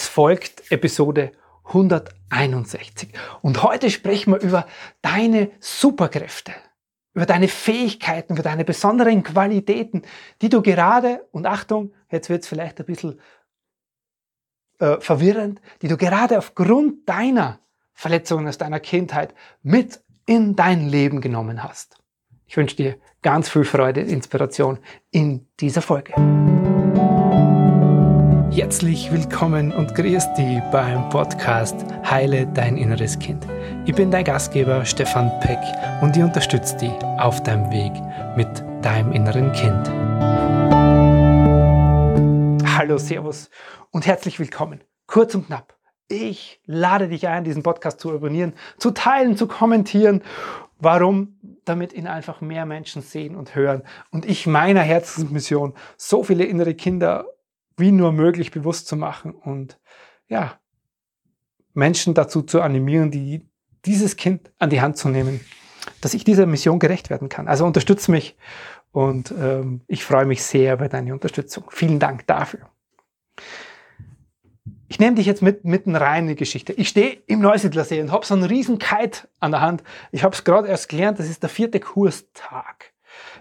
Es 0.00 0.08
folgt 0.08 0.72
Episode 0.72 1.32
161. 1.64 3.10
Und 3.42 3.62
heute 3.62 3.90
sprechen 3.90 4.32
wir 4.32 4.40
über 4.40 4.66
deine 5.02 5.50
Superkräfte, 5.60 6.52
über 7.12 7.26
deine 7.26 7.48
Fähigkeiten, 7.48 8.32
über 8.32 8.42
deine 8.42 8.64
besonderen 8.64 9.22
Qualitäten, 9.22 10.00
die 10.40 10.48
du 10.48 10.62
gerade, 10.62 11.28
und 11.32 11.44
Achtung, 11.44 11.92
jetzt 12.10 12.30
wird 12.30 12.44
es 12.44 12.48
vielleicht 12.48 12.80
ein 12.80 12.86
bisschen 12.86 13.20
äh, 14.78 14.98
verwirrend, 15.00 15.60
die 15.82 15.88
du 15.88 15.98
gerade 15.98 16.38
aufgrund 16.38 17.06
deiner 17.06 17.58
Verletzungen 17.92 18.48
aus 18.48 18.56
deiner 18.56 18.80
Kindheit 18.80 19.34
mit 19.62 20.02
in 20.24 20.56
dein 20.56 20.88
Leben 20.88 21.20
genommen 21.20 21.62
hast. 21.62 21.98
Ich 22.46 22.56
wünsche 22.56 22.76
dir 22.76 22.96
ganz 23.20 23.50
viel 23.50 23.64
Freude 23.64 24.00
und 24.00 24.08
Inspiration 24.08 24.78
in 25.10 25.46
dieser 25.60 25.82
Folge. 25.82 26.14
Herzlich 28.52 29.12
willkommen 29.12 29.70
und 29.72 29.94
grüß 29.94 30.34
dich 30.34 30.60
beim 30.72 31.08
Podcast 31.08 31.76
Heile 32.02 32.48
dein 32.48 32.76
inneres 32.76 33.16
Kind. 33.16 33.46
Ich 33.86 33.94
bin 33.94 34.10
dein 34.10 34.24
Gastgeber 34.24 34.84
Stefan 34.84 35.30
Peck 35.38 35.60
und 36.02 36.16
ich 36.16 36.22
unterstütze 36.24 36.76
dich 36.76 36.90
auf 37.18 37.40
deinem 37.44 37.70
Weg 37.70 37.92
mit 38.36 38.48
deinem 38.84 39.12
inneren 39.12 39.52
Kind. 39.52 39.88
Hallo, 42.76 42.98
Servus 42.98 43.50
und 43.92 44.04
herzlich 44.06 44.40
willkommen. 44.40 44.82
Kurz 45.06 45.36
und 45.36 45.46
knapp. 45.46 45.76
Ich 46.08 46.60
lade 46.66 47.06
dich 47.06 47.28
ein, 47.28 47.44
diesen 47.44 47.62
Podcast 47.62 48.00
zu 48.00 48.10
abonnieren, 48.10 48.54
zu 48.78 48.90
teilen, 48.90 49.36
zu 49.36 49.46
kommentieren. 49.46 50.24
Warum? 50.80 51.38
Damit 51.64 51.92
ihn 51.92 52.08
einfach 52.08 52.40
mehr 52.40 52.66
Menschen 52.66 53.00
sehen 53.00 53.36
und 53.36 53.54
hören 53.54 53.84
und 54.10 54.26
ich 54.26 54.48
meiner 54.48 54.80
Herzensmission 54.80 55.74
so 55.96 56.24
viele 56.24 56.44
innere 56.44 56.74
Kinder 56.74 57.26
wie 57.76 57.92
nur 57.92 58.12
möglich 58.12 58.50
bewusst 58.50 58.86
zu 58.86 58.96
machen 58.96 59.32
und 59.32 59.78
ja, 60.28 60.58
Menschen 61.72 62.14
dazu 62.14 62.42
zu 62.42 62.60
animieren, 62.60 63.10
die 63.10 63.48
dieses 63.84 64.16
Kind 64.16 64.50
an 64.58 64.70
die 64.70 64.80
Hand 64.80 64.96
zu 64.96 65.08
nehmen, 65.08 65.40
dass 66.00 66.14
ich 66.14 66.24
dieser 66.24 66.46
Mission 66.46 66.78
gerecht 66.78 67.10
werden 67.10 67.28
kann. 67.28 67.48
Also 67.48 67.64
unterstütze 67.64 68.10
mich 68.10 68.36
und 68.92 69.32
ähm, 69.32 69.82
ich 69.86 70.04
freue 70.04 70.26
mich 70.26 70.42
sehr 70.42 70.74
über 70.74 70.88
deine 70.88 71.12
Unterstützung. 71.12 71.64
Vielen 71.70 71.98
Dank 71.98 72.26
dafür. 72.26 72.68
Ich 74.88 74.98
nehme 74.98 75.14
dich 75.14 75.26
jetzt 75.26 75.40
mit 75.40 75.64
mitten 75.64 75.94
rein 75.94 76.24
in 76.24 76.30
die 76.30 76.34
Geschichte. 76.34 76.72
Ich 76.72 76.88
stehe 76.88 77.22
im 77.26 77.40
Neusiedlersee 77.40 78.00
und 78.00 78.10
habe 78.10 78.26
so 78.26 78.34
einen 78.34 78.42
riesen 78.42 78.78
Kite 78.78 79.28
an 79.38 79.52
der 79.52 79.60
Hand. 79.60 79.84
Ich 80.10 80.24
habe 80.24 80.34
es 80.34 80.42
gerade 80.42 80.66
erst 80.66 80.88
gelernt, 80.88 81.20
das 81.20 81.28
ist 81.28 81.42
der 81.42 81.50
vierte 81.50 81.78
Kurstag. 81.78 82.92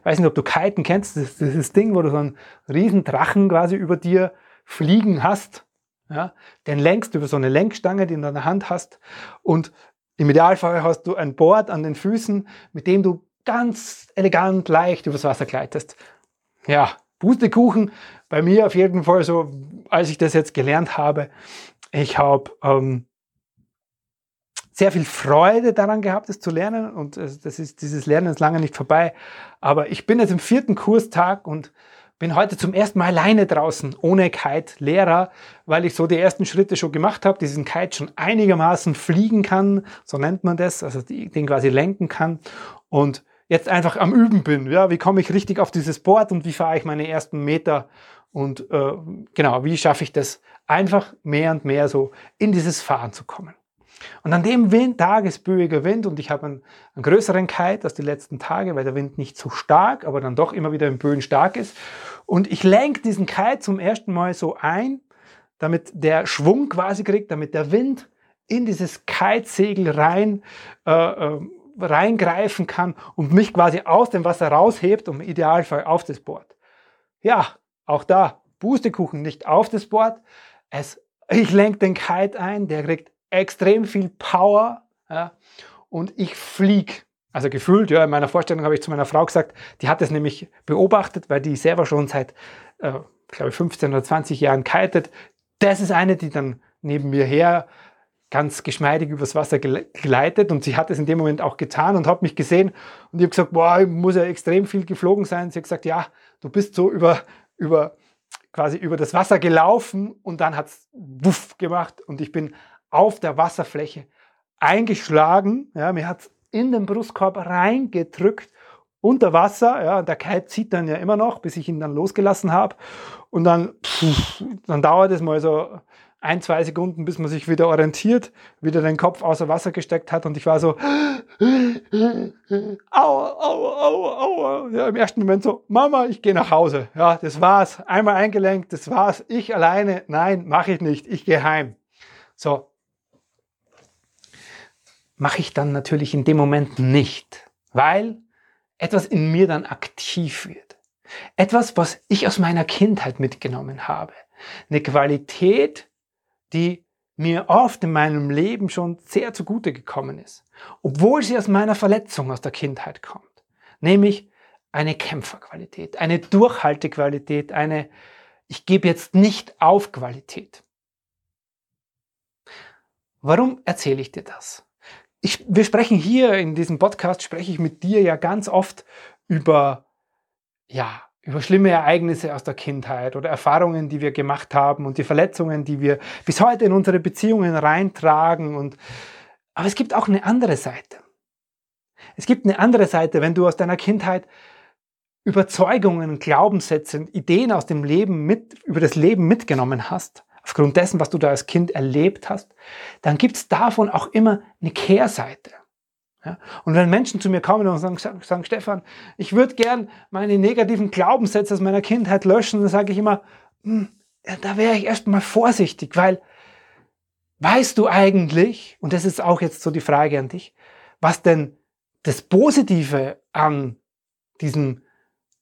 Weiß 0.04 0.20
nicht, 0.20 0.28
ob 0.28 0.36
du 0.36 0.44
Kiten 0.44 0.84
kennst. 0.84 1.18
Das 1.18 1.24
ist 1.24 1.42
dieses 1.42 1.72
Ding, 1.74 1.96
wo 1.96 2.02
du 2.02 2.10
so 2.10 2.18
einen 2.18 2.38
riesen 2.68 3.04
Drachen 3.04 3.50
quasi 3.50 3.76
über 3.76 3.98
dir 3.98 4.34
fliegen 4.66 5.24
hast. 5.24 5.66
Ja, 6.10 6.34
den 6.66 6.80
lenkst 6.80 7.14
über 7.14 7.28
so 7.28 7.36
eine 7.36 7.50
Lenkstange, 7.50 8.08
die 8.08 8.16
du 8.16 8.28
in 8.28 8.34
der 8.34 8.46
Hand 8.46 8.70
hast. 8.70 9.00
Und 9.44 9.72
im 10.18 10.30
Idealfall 10.30 10.84
hast 10.84 11.04
du 11.04 11.16
ein 11.16 11.36
Board 11.36 11.70
an 11.70 11.84
den 11.84 11.96
Füßen, 11.96 12.48
mit 12.74 12.88
dem 12.88 13.04
du 13.04 13.26
ganz 13.46 14.08
elegant 14.16 14.68
leicht 14.70 15.06
übers 15.06 15.24
Wasser 15.24 15.46
gleitest. 15.46 15.96
Ja, 16.68 16.92
Pustekuchen, 17.20 17.92
bei 18.28 18.42
mir 18.42 18.66
auf 18.66 18.76
jeden 18.76 19.04
Fall 19.04 19.24
so, 19.24 19.52
als 19.90 20.10
ich 20.10 20.18
das 20.18 20.34
jetzt 20.34 20.54
gelernt 20.54 20.98
habe, 20.98 21.30
ich 21.92 22.18
habe 22.18 22.52
ähm, 22.64 23.06
sehr 24.80 24.92
viel 24.94 25.06
Freude 25.06 25.74
daran 25.74 26.02
gehabt, 26.02 26.30
es 26.30 26.40
zu 26.40 26.52
lernen 26.52 26.94
und 26.94 27.18
das 27.18 27.60
ist, 27.60 27.82
dieses 27.82 28.06
Lernen 28.06 28.28
ist 28.28 28.40
lange 28.40 28.60
nicht 28.62 28.76
vorbei. 28.76 29.14
Aber 29.60 29.92
ich 29.92 30.06
bin 30.06 30.20
jetzt 30.20 30.32
im 30.32 30.40
vierten 30.40 30.76
Kurstag 30.76 31.46
und 31.46 31.74
bin 32.18 32.34
heute 32.34 32.56
zum 32.56 32.74
ersten 32.74 33.00
Mal 33.00 33.08
alleine 33.08 33.46
draußen, 33.46 33.96
ohne 34.02 34.30
Kite-Lehrer, 34.30 35.32
weil 35.66 35.84
ich 35.84 35.96
so 35.96 36.08
die 36.08 36.18
ersten 36.18 36.46
Schritte 36.46 36.78
schon 36.78 36.94
gemacht 36.94 37.26
habe, 37.26 37.38
diesen 37.40 37.66
Kite 37.66 37.98
schon 37.98 38.12
einigermaßen 38.16 38.96
fliegen 38.96 39.44
kann, 39.44 39.86
so 40.06 40.18
nennt 40.18 40.46
man 40.46 40.56
das, 40.56 40.82
also 40.82 41.02
den 41.02 41.46
quasi 41.46 41.70
lenken 41.70 42.08
kann. 42.08 42.40
Und 42.88 43.24
jetzt 43.50 43.68
einfach 43.68 43.98
am 43.98 44.14
Üben 44.14 44.44
bin. 44.44 44.72
Ja, 44.72 44.90
wie 44.90 44.98
komme 44.98 45.20
ich 45.20 45.34
richtig 45.34 45.60
auf 45.60 45.72
dieses 45.72 46.00
Board 46.00 46.32
und 46.32 46.46
wie 46.46 46.54
fahre 46.54 46.78
ich 46.78 46.86
meine 46.86 47.08
ersten 47.08 47.44
Meter 47.44 47.90
und 48.32 48.62
äh, 48.72 48.94
genau, 49.34 49.64
wie 49.66 49.78
schaffe 49.78 50.06
ich 50.06 50.14
das 50.14 50.42
einfach 50.68 51.14
mehr 51.24 51.52
und 51.52 51.66
mehr 51.66 51.90
so 51.90 52.12
in 52.38 52.52
dieses 52.54 52.82
Fahren 52.82 53.12
zu 53.12 53.26
kommen. 53.26 53.56
Und 54.24 54.34
an 54.34 54.44
dem 54.44 54.72
Wind, 54.72 54.98
Tag 54.98 55.26
ist 55.26 55.44
böiger 55.44 55.84
Wind 55.84 56.06
und 56.06 56.20
ich 56.20 56.30
habe 56.32 56.46
einen, 56.46 56.64
einen, 56.96 57.04
größeren 57.04 57.48
Kite 57.48 57.84
als 57.84 57.94
die 57.94 58.02
letzten 58.02 58.40
Tage, 58.40 58.76
weil 58.76 58.84
der 58.84 58.96
Wind 58.96 59.18
nicht 59.18 59.38
so 59.38 59.50
stark, 59.50 60.06
aber 60.06 60.22
dann 60.22 60.36
doch 60.36 60.54
immer 60.54 60.72
wieder 60.72 60.88
im 60.88 60.98
Böen 60.98 61.22
stark 61.22 61.58
ist. 61.58 61.76
Und 62.26 62.52
ich 62.52 62.64
lenke 62.64 63.02
diesen 63.02 63.26
Kite 63.26 63.60
zum 63.60 63.80
ersten 63.80 64.14
Mal 64.14 64.34
so 64.34 64.58
ein, 64.60 65.02
damit 65.58 65.92
der 65.94 66.26
Schwung 66.26 66.70
quasi 66.70 67.04
kriegt, 67.04 67.32
damit 67.32 67.54
der 67.54 67.72
Wind 67.72 68.10
in 68.48 68.66
dieses 68.66 69.06
Kitesegel 69.06 69.90
rein 69.92 70.44
äh, 70.86 70.92
äh, 70.92 71.40
reingreifen 71.80 72.68
kann 72.68 72.96
und 73.16 73.34
mich 73.34 73.54
quasi 73.54 73.82
aus 73.86 74.10
dem 74.10 74.26
Wasser 74.26 74.50
raushebt 74.50 75.08
und 75.08 75.22
im 75.22 75.28
Idealfall 75.28 75.86
auf 75.86 76.04
das 76.04 76.20
Board. 76.20 76.56
Ja, 77.22 77.56
auch 77.86 78.04
da, 78.04 78.42
Pustekuchen 78.60 79.22
nicht 79.22 79.48
auf 79.48 79.70
das 79.70 79.86
Board. 79.86 80.22
Es, 80.70 81.02
ich 81.30 81.52
lenke 81.52 81.80
den 81.80 81.94
Kite 81.94 82.40
ein, 82.40 82.68
der 82.68 82.84
kriegt 82.84 83.12
extrem 83.30 83.86
viel 83.86 84.10
Power 84.10 84.84
ja, 85.10 85.32
und 85.90 86.14
ich 86.18 86.36
fliege. 86.36 86.94
Also 87.32 87.50
gefühlt, 87.50 87.92
ja, 87.92 88.04
in 88.04 88.10
meiner 88.10 88.28
Vorstellung 88.28 88.64
habe 88.64 88.74
ich 88.74 88.82
zu 88.82 88.90
meiner 88.90 89.06
Frau 89.06 89.26
gesagt, 89.26 89.56
die 89.82 89.90
hat 89.90 90.02
es 90.02 90.10
nämlich 90.10 90.50
beobachtet, 90.66 91.30
weil 91.30 91.42
die 91.42 91.56
selber 91.56 91.86
schon 91.86 92.08
seit, 92.08 92.34
äh, 92.80 92.94
glaube 93.28 93.50
ich, 93.50 93.56
15 93.56 93.92
oder 93.92 94.04
20 94.04 94.40
Jahren 94.42 94.64
kitet. 94.64 95.12
Das 95.60 95.80
ist 95.80 95.92
eine, 95.92 96.16
die 96.16 96.30
dann 96.30 96.62
neben 96.82 97.10
mir 97.12 97.26
her 97.26 97.68
ganz 98.32 98.64
geschmeidig 98.64 99.10
übers 99.10 99.36
Wasser 99.36 99.58
gleitet 99.60 100.52
und 100.52 100.64
sie 100.64 100.76
hat 100.76 100.92
es 100.92 101.00
in 101.00 101.06
dem 101.06 101.18
Moment 101.18 101.42
auch 101.42 101.58
getan 101.58 101.96
und 101.96 102.06
hat 102.06 102.22
mich 102.22 102.36
gesehen 102.36 102.70
und 103.12 103.20
ich 103.20 103.24
habe 103.24 103.30
gesagt, 103.30 103.52
boah, 103.52 103.80
ich 103.82 103.88
muss 103.88 104.16
ja 104.16 104.24
extrem 104.24 104.66
viel 104.66 104.86
geflogen 104.86 105.26
sein. 105.26 105.50
Sie 105.50 105.58
hat 105.58 105.64
gesagt, 105.64 105.86
ja, 105.86 106.08
du 106.40 106.50
bist 106.50 106.76
so 106.76 106.92
über, 106.92 107.22
über 107.58 107.96
quasi 108.52 108.78
über 108.78 108.98
das 108.98 109.14
Wasser 109.14 109.40
gelaufen 109.40 110.12
und 110.22 110.42
dann 110.42 110.56
hat 110.56 110.68
es 110.68 110.90
wuff 110.94 111.58
gemacht 111.58 112.02
und 112.02 112.22
ich 112.22 112.32
bin 112.32 112.54
auf 112.90 113.20
der 113.20 113.38
Wasserfläche 113.38 114.06
eingeschlagen. 114.60 115.72
Ja, 115.74 115.94
mir 115.94 116.08
hat 116.08 116.22
es 116.22 116.32
in 116.52 116.72
den 116.72 116.86
Brustkorb 116.86 117.38
reingedrückt 117.38 118.50
unter 119.02 119.34
Wasser. 119.34 119.84
Ja, 119.84 120.02
der 120.02 120.16
Kite 120.16 120.46
zieht 120.46 120.74
dann 120.74 120.88
ja 120.88 120.96
immer 120.96 121.16
noch, 121.18 121.40
bis 121.40 121.58
ich 121.58 121.70
ihn 121.70 121.80
dann 121.80 121.94
losgelassen 121.94 122.52
habe. 122.52 122.76
Und 123.30 123.44
dann, 123.44 123.74
pff, 123.86 124.44
dann 124.66 124.82
dauert 124.82 125.12
es 125.12 125.22
mal 125.22 125.40
so 125.40 125.80
ein, 126.22 126.42
zwei 126.42 126.64
Sekunden, 126.64 127.06
bis 127.06 127.18
man 127.18 127.30
sich 127.30 127.48
wieder 127.48 127.68
orientiert, 127.68 128.34
wieder 128.60 128.82
den 128.82 128.98
Kopf 128.98 129.22
außer 129.22 129.48
Wasser 129.48 129.72
gesteckt 129.72 130.12
hat 130.12 130.26
und 130.26 130.36
ich 130.36 130.46
war 130.46 130.60
so, 130.60 130.76
au, 132.92 133.24
au, 133.24 133.68
au, 133.70 134.06
au, 134.18 134.68
ja, 134.68 134.90
im 134.90 134.98
ersten 134.98 135.22
Moment 135.22 135.44
so, 135.44 135.64
Mama, 135.70 136.08
ich 136.08 136.22
gehe 136.22 136.34
nach 136.34 136.52
Hause. 136.52 136.90
Ja, 136.94 137.18
das 137.22 137.40
war's. 137.40 137.80
Einmal 137.88 138.16
eingelenkt, 138.16 138.74
das 138.74 138.90
war's. 138.90 139.24
Ich 139.30 139.56
alleine, 139.56 140.04
nein, 140.08 140.46
mache 140.46 140.74
ich 140.74 140.82
nicht. 140.82 141.08
Ich 141.08 141.24
gehe 141.24 141.42
heim. 141.42 141.76
So. 142.36 142.70
Mache 145.20 145.40
ich 145.42 145.54
dann 145.54 145.72
natürlich 145.72 146.14
in 146.14 146.24
dem 146.24 146.38
Moment 146.38 146.80
nicht, 146.80 147.52
weil 147.74 148.18
etwas 148.78 149.06
in 149.06 149.32
mir 149.32 149.48
dann 149.48 149.66
aktiv 149.66 150.48
wird. 150.48 150.80
Etwas, 151.36 151.78
was 151.78 152.02
ich 152.08 152.26
aus 152.26 152.40
meiner 152.40 152.64
Kindheit 152.64 153.20
mitgenommen 153.20 153.88
habe. 153.88 154.14
Eine 154.70 154.82
Qualität, 154.82 155.90
die 156.54 156.86
mir 157.18 157.50
oft 157.50 157.84
in 157.84 157.92
meinem 157.92 158.30
Leben 158.30 158.70
schon 158.70 158.98
sehr 159.00 159.34
zugute 159.34 159.74
gekommen 159.74 160.20
ist, 160.20 160.46
obwohl 160.82 161.22
sie 161.22 161.38
aus 161.38 161.50
meiner 161.50 161.76
Verletzung 161.76 162.32
aus 162.32 162.40
der 162.40 162.54
Kindheit 162.54 163.04
kommt, 163.04 163.44
nämlich 163.82 164.32
eine 164.72 164.96
Kämpferqualität, 164.96 165.98
eine 165.98 166.20
Durchhaltequalität, 166.20 167.52
eine 167.52 167.90
ich 168.48 168.66
gebe 168.66 168.88
jetzt 168.88 169.14
nicht 169.14 169.62
auf 169.62 169.92
Qualität. 169.92 170.64
Warum 173.22 173.62
erzähle 173.66 174.02
ich 174.02 174.12
dir 174.12 174.24
das? 174.24 174.66
Ich, 175.22 175.46
wir 175.48 175.66
sprechen 175.66 175.98
hier 175.98 176.34
in 176.34 176.56
diesem 176.56 176.80
Podcast, 176.80 177.24
spreche 177.24 177.52
ich 177.52 177.60
mit 177.60 177.84
dir 177.84 178.02
ja 178.02 178.16
ganz 178.16 178.48
oft 178.48 178.86
über 179.28 179.86
ja, 180.70 181.02
über 181.22 181.42
schlimme 181.42 181.70
Ereignisse 181.70 182.34
aus 182.34 182.44
der 182.44 182.54
Kindheit 182.54 183.16
oder 183.16 183.30
Erfahrungen, 183.30 183.90
die 183.90 184.02
wir 184.02 184.12
gemacht 184.12 184.56
haben 184.56 184.86
und 184.86 184.98
die 184.98 185.04
Verletzungen, 185.04 185.66
die 185.66 185.82
wir 185.82 186.00
bis 186.26 186.42
heute 186.42 186.66
in 186.66 186.72
unsere 186.72 187.00
Beziehungen 187.00 187.56
reintragen. 187.56 188.56
Und, 188.56 188.78
aber 189.54 189.68
es 189.68 189.76
gibt 189.76 189.94
auch 189.94 190.08
eine 190.08 190.24
andere 190.24 190.58
Seite. 190.58 190.98
Es 192.16 192.26
gibt 192.26 192.46
eine 192.46 192.60
andere 192.60 192.88
Seite, 192.88 193.22
wenn 193.22 193.34
du 193.34 193.48
aus 193.48 193.58
deiner 193.58 193.76
Kindheit 193.76 194.28
Überzeugungen, 195.26 196.20
Glaubenssätze, 196.20 197.08
Ideen 197.12 197.52
aus 197.52 197.66
dem 197.66 197.84
Leben 197.84 198.26
mit, 198.26 198.64
über 198.64 198.80
das 198.80 198.96
Leben 198.96 199.28
mitgenommen 199.28 199.90
hast, 199.92 200.24
aufgrund 200.50 200.78
dessen, 200.78 201.00
was 201.00 201.12
du 201.12 201.20
da 201.20 201.30
als 201.30 201.46
Kind 201.46 201.70
erlebt 201.72 202.28
hast, 202.28 202.56
dann 203.04 203.20
gibt 203.20 203.36
es 203.36 203.48
davon 203.48 203.88
auch 203.88 204.08
immer 204.14 204.42
eine 204.60 204.72
Kehrseite. 204.72 205.52
Ja? 206.26 206.40
Und 206.66 206.74
wenn 206.74 206.90
Menschen 206.90 207.22
zu 207.22 207.30
mir 207.30 207.40
kommen 207.40 207.68
und 207.68 207.78
sagen, 207.78 207.98
sagen 207.98 208.44
Stefan, 208.44 208.82
ich 209.18 209.34
würde 209.34 209.54
gern 209.54 209.90
meine 210.10 210.40
negativen 210.40 210.90
Glaubenssätze 210.90 211.54
aus 211.54 211.60
meiner 211.60 211.82
Kindheit 211.82 212.26
löschen, 212.26 212.62
dann 212.62 212.70
sage 212.70 212.92
ich 212.92 212.98
immer, 212.98 213.22
hm, 213.62 213.90
ja, 214.26 214.38
da 214.42 214.58
wäre 214.58 214.74
ich 214.74 214.88
erstmal 214.88 215.22
vorsichtig, 215.22 215.96
weil 215.96 216.20
weißt 217.38 217.78
du 217.78 217.88
eigentlich, 217.88 218.76
und 218.82 218.92
das 218.92 219.06
ist 219.06 219.22
auch 219.22 219.42
jetzt 219.42 219.62
so 219.62 219.70
die 219.70 219.82
Frage 219.82 220.18
an 220.18 220.30
dich, 220.30 220.56
was 221.00 221.22
denn 221.22 221.58
das 222.02 222.24
Positive 222.24 223.22
an 223.34 223.78
diesem, 224.42 224.82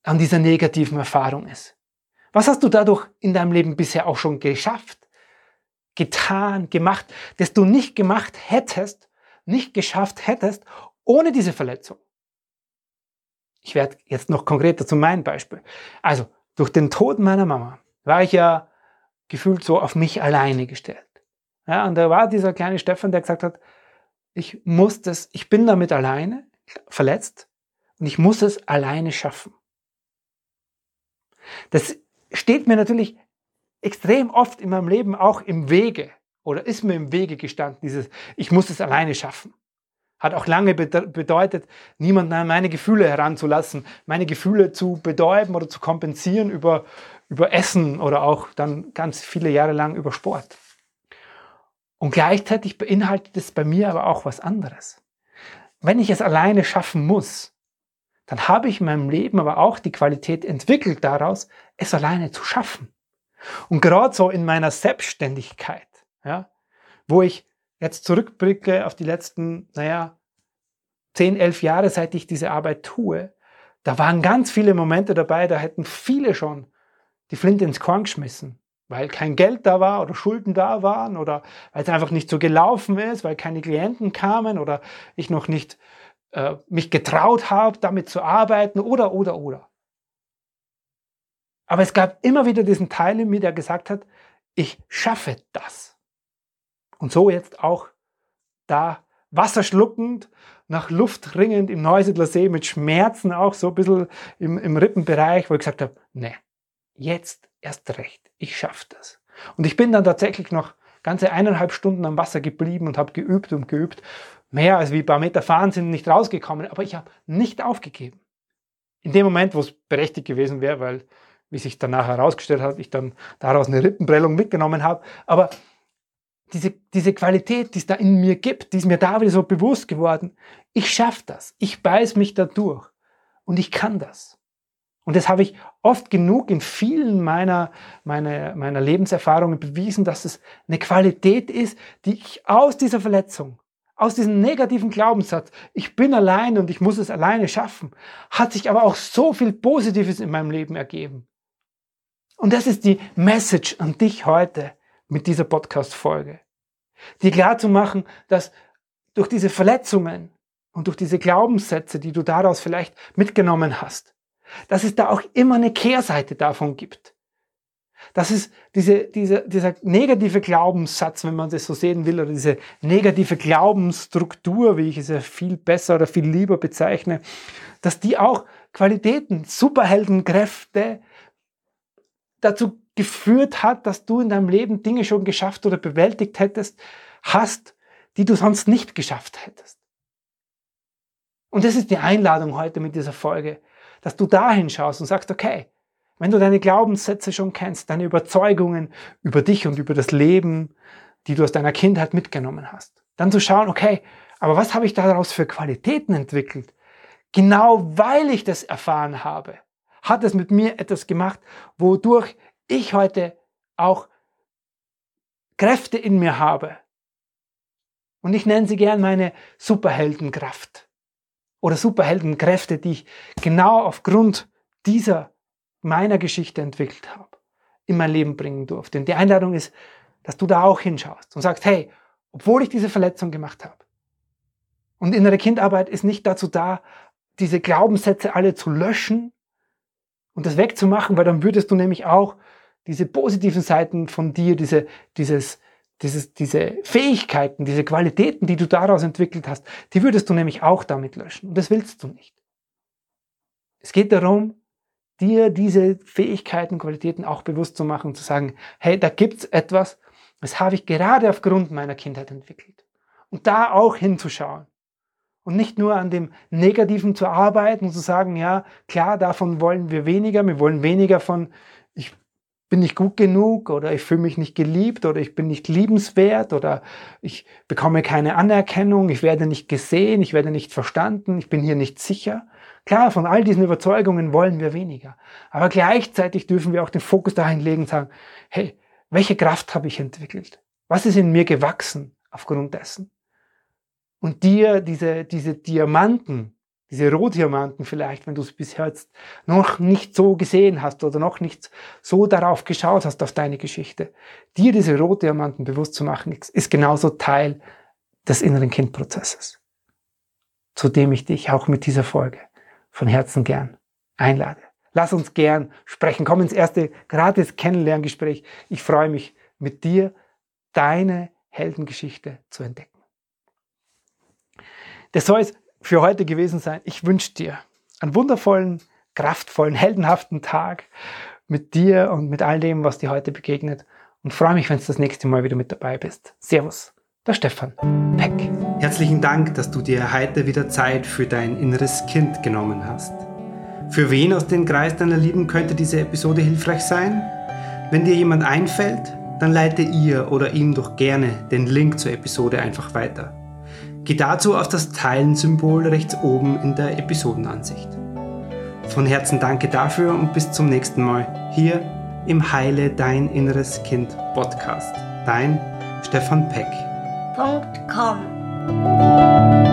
an 0.04 0.18
dieser 0.18 0.40
negativen 0.40 0.98
Erfahrung 0.98 1.48
ist? 1.48 1.77
Was 2.38 2.48
hast 2.48 2.62
du 2.62 2.70
dadurch 2.70 3.10
in 3.20 3.34
deinem 3.34 3.52
Leben 3.52 3.76
bisher 3.76 4.06
auch 4.06 4.18
schon 4.18 4.40
geschafft, 4.40 5.08
getan, 5.96 6.70
gemacht, 6.70 7.12
das 7.38 7.52
du 7.52 7.66
nicht 7.66 7.96
gemacht 7.96 8.38
hättest, 8.52 9.10
nicht 9.46 9.74
geschafft 9.74 10.28
hättest, 10.28 10.64
ohne 11.04 11.32
diese 11.32 11.52
Verletzung? 11.52 11.98
Ich 13.62 13.74
werde 13.74 13.98
jetzt 14.06 14.30
noch 14.30 14.46
konkreter 14.46 14.86
zu 14.86 14.96
meinem 14.96 15.24
Beispiel. 15.24 15.64
Also, 16.04 16.28
durch 16.54 16.70
den 16.70 16.92
Tod 16.92 17.18
meiner 17.18 17.48
Mama 17.48 17.80
war 18.04 18.22
ich 18.22 18.34
ja 18.34 18.70
gefühlt 19.30 19.64
so 19.64 19.80
auf 19.80 19.96
mich 19.96 20.22
alleine 20.22 20.68
gestellt. 20.68 21.24
Ja, 21.66 21.88
und 21.88 21.96
da 21.96 22.08
war 22.12 22.28
dieser 22.28 22.54
kleine 22.54 22.78
Stefan, 22.78 23.12
der 23.12 23.22
gesagt 23.22 23.42
hat, 23.42 23.60
ich 24.36 24.62
muss 24.64 25.02
das, 25.02 25.28
ich 25.32 25.50
bin 25.50 25.66
damit 25.66 25.92
alleine, 25.92 26.48
verletzt, 26.88 27.50
und 27.98 28.06
ich 28.06 28.20
muss 28.20 28.44
es 28.44 28.68
alleine 28.68 29.12
schaffen. 29.12 29.56
Das 31.72 31.98
steht 32.32 32.68
mir 32.68 32.76
natürlich 32.76 33.18
extrem 33.82 34.30
oft 34.30 34.62
in 34.62 34.70
meinem 34.70 34.88
Leben 34.88 35.16
auch 35.16 35.42
im 35.42 35.70
Wege 35.70 36.12
oder 36.44 36.66
ist 36.66 36.84
mir 36.84 36.94
im 36.94 37.12
Wege 37.12 37.38
gestanden, 37.38 37.80
dieses, 37.82 38.10
ich 38.36 38.52
muss 38.52 38.70
es 38.70 38.82
alleine 38.82 39.14
schaffen. 39.16 39.54
Hat 40.20 40.34
auch 40.34 40.48
lange 40.48 40.74
bedeutet, 40.74 41.68
niemanden 42.00 42.34
an 42.34 42.48
meine 42.48 42.70
Gefühle 42.70 43.08
heranzulassen, 43.08 43.86
meine 44.08 44.26
Gefühle 44.26 44.72
zu 44.72 45.00
betäuben 45.04 45.54
oder 45.54 45.70
zu 45.70 45.80
kompensieren 45.80 46.50
über, 46.50 46.86
über 47.30 47.54
Essen 47.54 48.00
oder 48.02 48.24
auch 48.24 48.48
dann 48.56 48.94
ganz 48.94 49.22
viele 49.22 49.50
Jahre 49.50 49.74
lang 49.74 49.96
über 49.96 50.12
Sport. 50.12 50.58
Und 52.00 52.12
gleichzeitig 52.12 52.78
beinhaltet 52.78 53.38
es 53.38 53.52
bei 53.52 53.64
mir 53.64 53.90
aber 53.90 54.08
auch 54.08 54.26
was 54.26 54.40
anderes. 54.40 55.04
Wenn 55.82 56.00
ich 56.00 56.10
es 56.10 56.22
alleine 56.22 56.64
schaffen 56.64 57.06
muss, 57.06 57.57
dann 58.28 58.48
habe 58.48 58.68
ich 58.68 58.80
in 58.80 58.86
meinem 58.86 59.10
Leben 59.10 59.40
aber 59.40 59.58
auch 59.58 59.80
die 59.80 59.92
Qualität 59.92 60.46
entwickelt 60.46 61.04
daraus, 61.04 61.48
es 61.78 61.94
alleine 61.94 62.32
zu 62.32 62.44
schaffen. 62.44 62.94
Und 63.70 63.82
gerade 63.82 64.14
so 64.14 64.30
in 64.30 64.46
meiner 64.46 64.70
Selbstständigkeit, 64.70 65.88
ja, 66.24 66.50
wo 67.08 67.22
ich 67.22 67.48
jetzt 67.80 68.04
zurückblicke 68.04 68.86
auf 68.86 68.96
die 68.96 69.06
letzten, 69.06 69.70
naja, 69.76 70.18
10, 71.14 71.38
11 71.38 71.64
Jahre, 71.64 71.90
seit 71.90 72.14
ich 72.16 72.28
diese 72.28 72.52
Arbeit 72.52 72.84
tue, 72.84 73.34
da 73.84 73.98
waren 73.98 74.22
ganz 74.22 74.52
viele 74.52 74.74
Momente 74.74 75.14
dabei, 75.14 75.48
da 75.48 75.58
hätten 75.58 75.86
viele 75.86 76.36
schon 76.36 76.68
die 77.32 77.38
Flinte 77.38 77.64
ins 77.64 77.80
Korn 77.80 78.04
geschmissen, 78.04 78.60
weil 78.90 79.08
kein 79.08 79.36
Geld 79.38 79.66
da 79.66 79.80
war 79.80 80.02
oder 80.02 80.14
Schulden 80.14 80.54
da 80.54 80.84
waren 80.84 81.16
oder 81.16 81.44
weil 81.72 81.84
es 81.84 81.90
einfach 81.90 82.12
nicht 82.12 82.30
so 82.30 82.40
gelaufen 82.40 82.98
ist, 82.98 83.24
weil 83.24 83.36
keine 83.36 83.62
Klienten 83.62 84.12
kamen 84.12 84.60
oder 84.60 84.82
ich 85.16 85.30
noch 85.30 85.48
nicht 85.48 85.78
äh, 86.38 86.58
mich 86.68 86.92
getraut 86.92 87.50
habe, 87.50 87.80
damit 87.80 88.10
zu 88.10 88.22
arbeiten 88.22 88.80
oder, 88.80 89.12
oder, 89.12 89.40
oder. 89.40 89.68
Aber 91.66 91.82
es 91.82 91.94
gab 91.94 92.24
immer 92.24 92.46
wieder 92.46 92.62
diesen 92.62 92.90
Teil 92.90 93.20
in 93.20 93.28
mir, 93.28 93.40
der 93.40 93.54
gesagt 93.54 93.90
hat, 93.90 94.06
ich 94.54 94.78
schaffe 94.88 95.38
das. 95.52 95.98
Und 97.00 97.12
so 97.12 97.32
jetzt 97.32 97.64
auch 97.64 97.88
da 98.68 99.04
wasserschluckend, 99.32 100.30
nach 100.68 100.92
Luft 100.92 101.36
ringend 101.36 101.72
im 101.72 101.82
Neusiedler 101.82 102.28
See 102.28 102.50
mit 102.50 102.68
Schmerzen 102.68 103.32
auch 103.32 103.56
so 103.56 103.70
ein 103.70 103.76
bisschen 103.76 104.08
im, 104.38 104.60
im 104.60 104.78
Rippenbereich, 104.78 105.50
wo 105.50 105.56
ich 105.56 105.62
gesagt 105.62 105.82
habe, 105.82 105.96
ne, 106.14 106.36
jetzt 106.94 107.50
erst 107.62 107.98
recht, 107.98 108.30
ich 108.38 108.56
schaffe 108.56 108.86
das. 108.90 109.20
Und 109.56 109.66
ich 109.66 109.76
bin 109.76 109.92
dann 109.92 110.04
tatsächlich 110.04 110.52
noch 110.52 110.76
ganze 111.08 111.32
eineinhalb 111.32 111.72
Stunden 111.72 112.06
am 112.06 112.18
Wasser 112.18 112.42
geblieben 112.42 112.86
und 112.86 112.98
habe 112.98 113.14
geübt 113.14 113.54
und 113.54 113.70
geübt 113.70 114.02
mehr 114.52 114.78
als 114.78 114.92
wie 114.92 115.00
ein 115.00 115.06
paar 115.06 115.20
Meter 115.20 115.42
fahren 115.42 115.72
sind 115.72 115.90
nicht 115.90 116.06
rausgekommen, 116.06 116.68
aber 116.68 116.84
ich 116.84 116.96
habe 116.96 117.10
nicht 117.28 117.64
aufgegeben. 117.64 118.20
In 119.04 119.14
dem 119.14 119.24
Moment, 119.24 119.56
wo 119.56 119.62
es 119.62 119.72
berechtigt 119.72 120.28
gewesen 120.28 120.60
wäre, 120.60 120.82
weil, 120.82 121.06
wie 121.50 121.60
sich 121.60 121.80
danach 121.80 122.08
herausgestellt 122.08 122.60
hat, 122.60 122.78
ich 122.78 122.90
dann 122.90 123.14
daraus 123.40 123.68
eine 123.68 123.82
Rippenprellung 123.82 124.36
mitgenommen 124.36 124.84
habe. 124.84 125.02
Aber 125.28 125.50
diese, 126.52 126.72
diese 126.94 127.14
Qualität, 127.14 127.74
die 127.74 127.80
es 127.80 127.86
da 127.86 127.94
in 127.94 128.20
mir 128.20 128.36
gibt, 128.36 128.74
die 128.74 128.78
ist 128.78 128.86
mir 128.86 128.98
da 128.98 129.22
wieder 129.22 129.32
so 129.32 129.44
bewusst 129.44 129.88
geworden. 129.88 130.36
Ich 130.74 130.94
schaffe 130.94 131.24
das. 131.26 131.56
Ich 131.58 131.82
beiß 131.84 132.18
mich 132.18 132.34
da 132.34 132.44
durch. 132.44 132.86
Und 133.46 133.60
ich 133.60 133.72
kann 133.72 133.98
das. 133.98 134.38
Und 135.08 135.16
das 135.16 135.30
habe 135.30 135.42
ich 135.42 135.56
oft 135.84 136.10
genug 136.10 136.52
in 136.52 136.60
vielen 136.60 137.24
meiner, 137.24 137.72
meiner, 138.04 138.54
meiner 138.58 138.82
Lebenserfahrungen 138.82 139.58
bewiesen, 139.58 140.04
dass 140.04 140.26
es 140.26 140.42
eine 140.68 140.80
Qualität 140.80 141.50
ist, 141.50 141.80
die 142.04 142.16
ich 142.16 142.42
aus 142.46 142.76
dieser 142.76 143.00
Verletzung, 143.00 143.58
aus 143.96 144.16
diesem 144.16 144.42
negativen 144.42 144.90
Glaubenssatz, 144.90 145.50
ich 145.74 145.96
bin 145.96 146.14
allein 146.14 146.58
und 146.58 146.70
ich 146.70 146.82
muss 146.82 146.98
es 146.98 147.10
alleine 147.10 147.48
schaffen, 147.48 147.92
hat 148.30 148.52
sich 148.52 148.70
aber 148.70 148.84
auch 148.84 148.96
so 148.96 149.32
viel 149.32 149.54
Positives 149.54 150.20
in 150.20 150.30
meinem 150.30 150.52
Leben 150.52 150.76
ergeben. 150.76 151.26
Und 152.36 152.52
das 152.52 152.68
ist 152.68 152.84
die 152.84 153.00
Message 153.16 153.78
an 153.80 153.98
dich 153.98 154.26
heute 154.26 154.74
mit 155.08 155.26
dieser 155.26 155.46
Podcast-Folge. 155.46 156.42
Dir 157.22 157.32
klar 157.32 157.58
zu 157.58 157.70
machen, 157.70 158.04
dass 158.28 158.52
durch 159.14 159.30
diese 159.30 159.50
Verletzungen 159.50 160.34
und 160.74 160.88
durch 160.88 160.98
diese 160.98 161.18
Glaubenssätze, 161.18 161.98
die 161.98 162.12
du 162.12 162.24
daraus 162.24 162.60
vielleicht 162.60 162.94
mitgenommen 163.16 163.82
hast, 163.82 164.17
dass 164.68 164.84
es 164.84 164.96
da 164.96 165.10
auch 165.10 165.22
immer 165.34 165.56
eine 165.56 165.74
Kehrseite 165.74 166.36
davon 166.36 166.76
gibt. 166.78 167.14
Das 168.14 168.32
ist 168.32 168.52
diese, 168.76 169.06
diese, 169.06 169.48
dieser 169.48 169.76
negative 169.82 170.40
Glaubenssatz, 170.40 171.24
wenn 171.24 171.36
man 171.36 171.50
das 171.50 171.66
so 171.66 171.74
sehen 171.74 172.06
will, 172.06 172.20
oder 172.20 172.32
diese 172.32 172.58
negative 172.82 173.38
Glaubensstruktur, 173.38 174.78
wie 174.78 174.90
ich 174.90 174.98
es 174.98 175.08
ja 175.08 175.20
viel 175.20 175.58
besser 175.58 175.96
oder 175.96 176.08
viel 176.08 176.28
lieber 176.28 176.58
bezeichne, 176.58 177.22
dass 177.82 178.00
die 178.00 178.18
auch 178.18 178.46
Qualitäten, 178.74 179.44
Superheldenkräfte 179.46 181.02
dazu 182.42 182.80
geführt 182.96 183.64
hat, 183.64 183.86
dass 183.86 184.06
du 184.06 184.20
in 184.22 184.30
deinem 184.30 184.50
Leben 184.50 184.84
Dinge 184.84 185.04
schon 185.04 185.24
geschafft 185.24 185.66
oder 185.66 185.78
bewältigt 185.78 186.40
hättest, 186.40 186.80
hast, 187.24 187.76
die 188.18 188.26
du 188.26 188.36
sonst 188.36 188.68
nicht 188.68 188.96
geschafft 188.96 189.46
hättest. 189.46 189.80
Und 191.50 191.64
das 191.64 191.76
ist 191.76 191.92
die 191.92 191.98
Einladung 191.98 192.56
heute 192.56 192.80
mit 192.80 192.96
dieser 192.96 193.14
Folge, 193.14 193.62
dass 194.02 194.16
du 194.16 194.26
dahin 194.26 194.70
schaust 194.70 195.02
und 195.02 195.08
sagst, 195.08 195.32
okay, 195.32 195.68
wenn 196.20 196.32
du 196.32 196.40
deine 196.40 196.60
Glaubenssätze 196.60 197.32
schon 197.32 197.54
kennst, 197.54 197.90
deine 197.90 198.04
Überzeugungen 198.04 198.92
über 199.22 199.42
dich 199.42 199.68
und 199.68 199.78
über 199.78 199.94
das 199.94 200.12
Leben, 200.12 200.76
die 201.28 201.36
du 201.36 201.44
aus 201.44 201.52
deiner 201.52 201.72
Kindheit 201.72 202.14
mitgenommen 202.14 202.72
hast, 202.72 203.04
dann 203.16 203.32
zu 203.32 203.40
schauen, 203.40 203.70
okay, 203.70 204.02
aber 204.40 204.56
was 204.56 204.74
habe 204.74 204.86
ich 204.86 204.94
daraus 204.94 205.32
für 205.32 205.46
Qualitäten 205.46 206.14
entwickelt? 206.14 206.74
Genau 207.32 207.98
weil 207.98 208.30
ich 208.30 208.44
das 208.44 208.64
erfahren 208.64 209.24
habe, 209.24 209.60
hat 210.02 210.24
es 210.24 210.34
mit 210.34 210.52
mir 210.52 210.80
etwas 210.80 211.08
gemacht, 211.08 211.40
wodurch 211.78 212.36
ich 212.68 212.94
heute 212.94 213.38
auch 213.76 214.08
Kräfte 215.58 215.98
in 215.98 216.20
mir 216.20 216.40
habe. 216.40 216.78
Und 218.22 218.34
ich 218.34 218.46
nenne 218.46 218.68
sie 218.68 218.76
gern 218.76 219.02
meine 219.02 219.34
Superheldenkraft 219.58 220.87
oder 221.68 221.76
Superheldenkräfte, 221.76 222.78
die 222.78 222.92
ich 222.92 223.06
genau 223.42 223.82
aufgrund 223.82 224.48
dieser 224.86 225.34
meiner 225.82 226.18
Geschichte 226.18 226.62
entwickelt 226.62 227.14
habe, 227.14 227.28
in 227.86 227.98
mein 227.98 228.10
Leben 228.10 228.38
bringen 228.38 228.68
durfte. 228.68 229.00
Und 229.00 229.10
die 229.10 229.16
Einladung 229.16 229.54
ist, 229.54 229.74
dass 230.24 230.38
du 230.38 230.48
da 230.48 230.64
auch 230.64 230.80
hinschaust 230.80 231.36
und 231.36 231.42
sagst, 231.42 231.66
hey, 231.66 231.92
obwohl 232.32 232.64
ich 232.64 232.70
diese 232.70 232.88
Verletzung 232.88 233.32
gemacht 233.32 233.66
habe. 233.66 233.76
Und 234.98 235.14
innere 235.14 235.38
Kindarbeit 235.38 235.90
ist 235.90 236.06
nicht 236.06 236.26
dazu 236.26 236.48
da, 236.48 236.82
diese 237.38 237.60
Glaubenssätze 237.60 238.34
alle 238.34 238.56
zu 238.56 238.70
löschen 238.70 239.34
und 240.36 240.46
das 240.46 240.56
wegzumachen, 240.56 241.18
weil 241.18 241.26
dann 241.26 241.44
würdest 241.44 241.70
du 241.70 241.76
nämlich 241.76 242.06
auch 242.06 242.38
diese 242.88 243.06
positiven 243.06 243.62
Seiten 243.62 244.08
von 244.08 244.34
dir, 244.34 244.56
diese, 244.56 244.88
dieses, 245.18 245.60
dieses, 246.02 246.34
diese 246.34 246.78
Fähigkeiten, 246.84 247.66
diese 247.66 247.84
Qualitäten, 247.84 248.46
die 248.46 248.56
du 248.56 248.68
daraus 248.68 249.04
entwickelt 249.04 249.48
hast, 249.48 249.66
die 249.94 250.04
würdest 250.04 250.30
du 250.30 250.34
nämlich 250.34 250.64
auch 250.64 250.84
damit 250.84 251.16
löschen. 251.16 251.50
Und 251.50 251.58
das 251.58 251.70
willst 251.70 252.04
du 252.04 252.08
nicht. 252.08 252.36
Es 253.80 253.92
geht 253.92 254.12
darum, 254.12 254.56
dir 255.20 255.50
diese 255.50 255.98
Fähigkeiten, 256.04 256.78
Qualitäten 256.78 257.26
auch 257.26 257.42
bewusst 257.42 257.78
zu 257.78 257.84
machen, 257.84 258.16
zu 258.16 258.24
sagen, 258.24 258.56
hey, 258.80 259.00
da 259.00 259.10
gibt's 259.10 259.46
etwas, 259.46 260.00
das 260.42 260.60
habe 260.60 260.76
ich 260.76 260.86
gerade 260.86 261.30
aufgrund 261.30 261.72
meiner 261.72 261.96
Kindheit 261.96 262.30
entwickelt. 262.30 262.86
Und 263.30 263.48
da 263.48 263.72
auch 263.72 263.96
hinzuschauen. 263.96 264.68
Und 265.44 265.56
nicht 265.56 265.80
nur 265.80 265.96
an 265.96 266.12
dem 266.12 266.34
Negativen 266.50 267.16
zu 267.16 267.28
arbeiten 267.28 267.86
und 267.86 267.92
zu 267.94 268.00
sagen, 268.00 268.36
ja, 268.36 268.66
klar, 268.88 269.18
davon 269.18 269.62
wollen 269.62 269.90
wir 269.90 270.06
weniger, 270.06 270.46
wir 270.46 270.60
wollen 270.60 270.84
weniger 270.84 271.20
von, 271.20 271.54
bin 272.70 272.80
nicht 272.80 272.96
gut 272.96 273.16
genug 273.16 273.70
oder 273.70 273.94
ich 273.94 274.02
fühle 274.02 274.22
mich 274.22 274.38
nicht 274.38 274.56
geliebt 274.56 275.06
oder 275.06 275.22
ich 275.22 275.36
bin 275.36 275.48
nicht 275.48 275.68
liebenswert 275.68 276.52
oder 276.52 276.82
ich 277.22 277.46
bekomme 277.68 278.02
keine 278.02 278.36
Anerkennung, 278.36 279.10
ich 279.10 279.24
werde 279.24 279.48
nicht 279.48 279.70
gesehen, 279.70 280.22
ich 280.22 280.34
werde 280.34 280.52
nicht 280.52 280.74
verstanden, 280.74 281.38
ich 281.38 281.50
bin 281.50 281.62
hier 281.62 281.76
nicht 281.76 282.00
sicher. 282.00 282.48
Klar, 282.86 283.12
von 283.12 283.26
all 283.26 283.44
diesen 283.44 283.64
Überzeugungen 283.64 284.34
wollen 284.34 284.60
wir 284.60 284.74
weniger. 284.74 285.18
Aber 285.50 285.70
gleichzeitig 285.70 286.48
dürfen 286.48 286.74
wir 286.74 286.84
auch 286.84 286.90
den 286.90 287.02
Fokus 287.02 287.34
dahin 287.34 287.60
legen 287.60 287.84
und 287.84 287.90
sagen, 287.90 288.10
hey, 288.50 288.78
welche 289.10 289.36
Kraft 289.36 289.74
habe 289.76 289.88
ich 289.88 290.00
entwickelt? 290.00 290.62
Was 290.88 291.06
ist 291.06 291.18
in 291.18 291.32
mir 291.32 291.46
gewachsen 291.46 292.16
aufgrund 292.32 292.74
dessen? 292.74 293.12
Und 294.20 294.44
dir 294.44 294.82
diese, 294.82 295.26
diese 295.26 295.54
Diamanten, 295.54 296.57
diese 296.90 297.12
Rohdiamanten 297.12 297.86
vielleicht, 297.86 298.28
wenn 298.28 298.36
du 298.36 298.42
es 298.42 298.54
bisher 298.54 298.88
jetzt 298.88 299.10
noch 299.46 299.80
nicht 299.80 300.16
so 300.16 300.36
gesehen 300.36 300.82
hast 300.82 301.04
oder 301.04 301.20
noch 301.20 301.40
nicht 301.40 301.70
so 302.02 302.28
darauf 302.28 302.64
geschaut 302.64 303.06
hast 303.06 303.22
auf 303.22 303.34
deine 303.34 303.58
Geschichte, 303.58 304.14
dir 304.56 304.72
diese 304.72 304.98
Rohdiamanten 304.98 305.66
bewusst 305.66 305.96
zu 305.96 306.04
machen, 306.04 306.38
ist 306.54 306.72
genauso 306.72 307.10
Teil 307.10 307.60
des 308.28 308.42
inneren 308.42 308.70
Kindprozesses, 308.70 309.60
zu 310.76 310.90
dem 310.90 311.12
ich 311.12 311.26
dich 311.26 311.52
auch 311.52 311.68
mit 311.68 311.86
dieser 311.86 312.04
Folge 312.04 312.40
von 312.90 313.08
Herzen 313.08 313.44
gern 313.44 313.78
einlade. 314.16 314.62
Lass 314.94 315.14
uns 315.14 315.34
gern 315.34 315.72
sprechen. 315.86 316.26
Komm 316.26 316.42
ins 316.42 316.54
erste 316.54 316.90
gratis 317.08 317.56
Kennenlerngespräch. 317.56 318.44
Ich 318.70 318.82
freue 318.82 319.10
mich 319.10 319.36
mit 319.60 319.84
dir, 319.84 320.16
deine 320.74 321.30
Heldengeschichte 321.50 322.40
zu 322.50 322.64
entdecken. 322.64 322.98
Das 325.12 325.26
soll 325.26 325.42
es 325.42 325.54
für 325.82 326.02
heute 326.02 326.26
gewesen 326.26 326.60
sein. 326.60 326.82
Ich 326.84 327.06
wünsche 327.06 327.34
dir 327.34 327.60
einen 328.00 328.16
wundervollen, 328.16 328.82
kraftvollen, 329.16 329.76
heldenhaften 329.76 330.42
Tag 330.42 330.84
mit 331.48 331.74
dir 331.74 332.12
und 332.12 332.30
mit 332.30 332.42
all 332.42 332.60
dem, 332.60 332.84
was 332.84 332.98
dir 332.98 333.10
heute 333.10 333.32
begegnet. 333.32 333.86
Und 334.24 334.34
freue 334.34 334.56
mich, 334.56 334.70
wenn 334.70 334.80
du 334.80 334.86
das 334.86 335.00
nächste 335.00 335.28
Mal 335.28 335.44
wieder 335.44 335.56
mit 335.56 335.72
dabei 335.72 335.98
bist. 335.98 336.34
Servus, 336.40 336.94
der 337.26 337.34
Stefan 337.34 337.74
Peck. 338.18 338.34
Herzlichen 338.80 339.22
Dank, 339.22 339.56
dass 339.56 339.72
du 339.72 339.82
dir 339.82 340.14
heute 340.14 340.46
wieder 340.46 340.70
Zeit 340.70 341.06
für 341.06 341.26
dein 341.26 341.58
inneres 341.60 342.06
Kind 342.08 342.44
genommen 342.44 342.86
hast. 342.86 343.14
Für 343.90 344.12
wen 344.12 344.34
aus 344.34 344.48
dem 344.48 344.66
Kreis 344.66 344.96
deiner 344.98 345.18
Lieben 345.18 345.48
könnte 345.48 345.74
diese 345.74 346.02
Episode 346.02 346.42
hilfreich 346.42 346.82
sein? 346.82 347.22
Wenn 347.90 348.04
dir 348.04 348.16
jemand 348.16 348.44
einfällt, 348.44 349.14
dann 349.40 349.54
leite 349.54 349.82
ihr 349.82 350.32
oder 350.32 350.52
ihm 350.52 350.74
doch 350.74 350.96
gerne 350.98 351.30
den 351.52 351.68
Link 351.68 352.00
zur 352.00 352.12
Episode 352.12 352.60
einfach 352.60 352.94
weiter. 352.94 353.34
Geh 354.08 354.16
dazu 354.16 354.56
auf 354.56 354.70
das 354.70 354.94
Teilen-Symbol 354.94 355.86
rechts 355.86 356.16
oben 356.24 356.58
in 356.62 356.76
der 356.76 356.98
Episodenansicht. 356.98 357.90
Von 358.88 359.06
Herzen 359.06 359.42
danke 359.42 359.68
dafür 359.68 360.14
und 360.14 360.32
bis 360.32 360.50
zum 360.54 360.70
nächsten 360.70 361.02
Mal 361.02 361.52
hier 361.52 361.82
im 362.26 362.54
Heile 362.54 362.90
Dein 362.90 363.30
Inneres 363.30 363.84
Kind 363.84 364.16
Podcast. 364.34 364.96
Dein 365.26 365.60
Stefan 366.04 366.48
Peck. 366.48 366.68
.com 367.94 369.67